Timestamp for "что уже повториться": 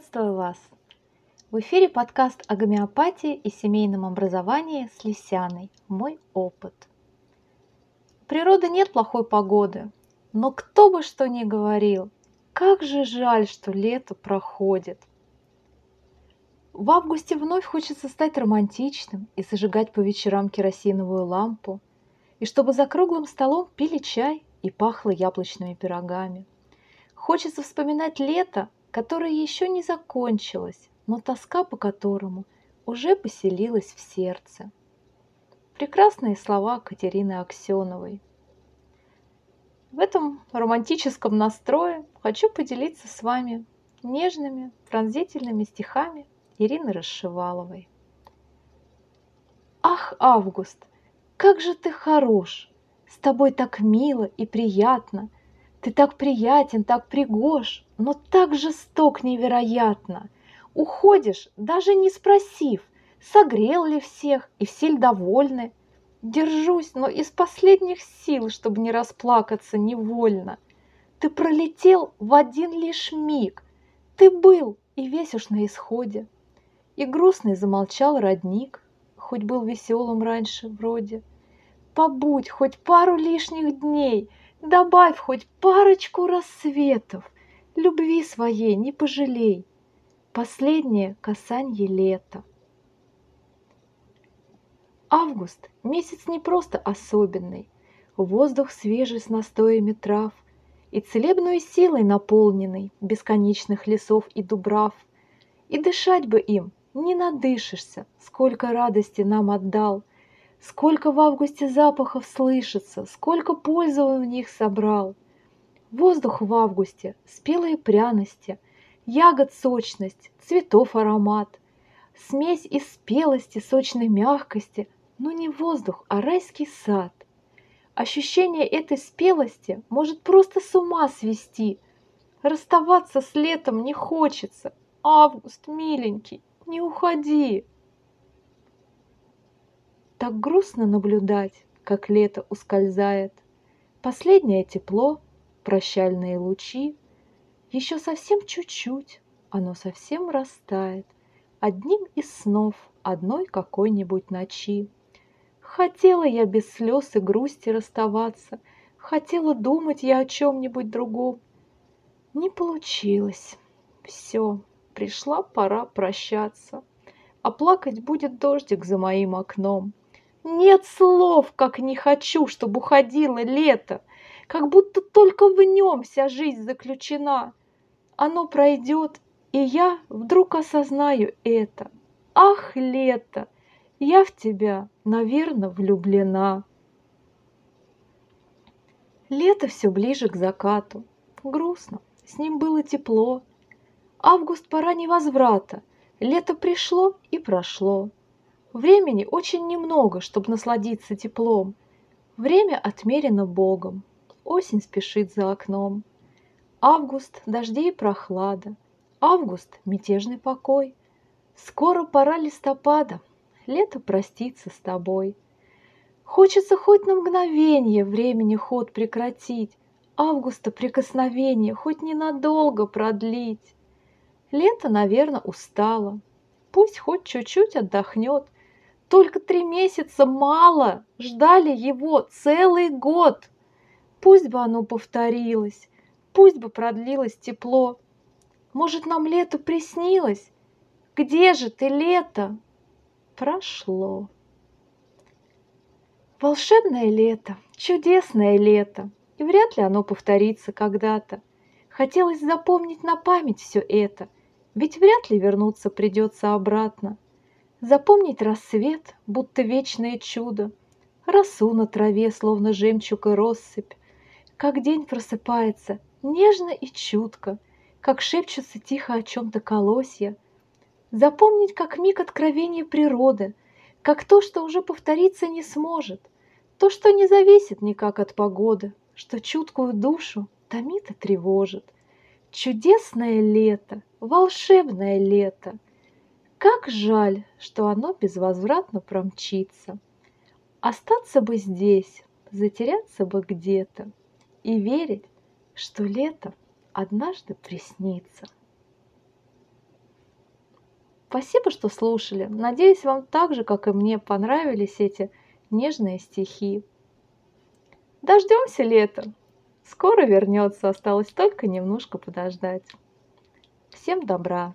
274.42-275.46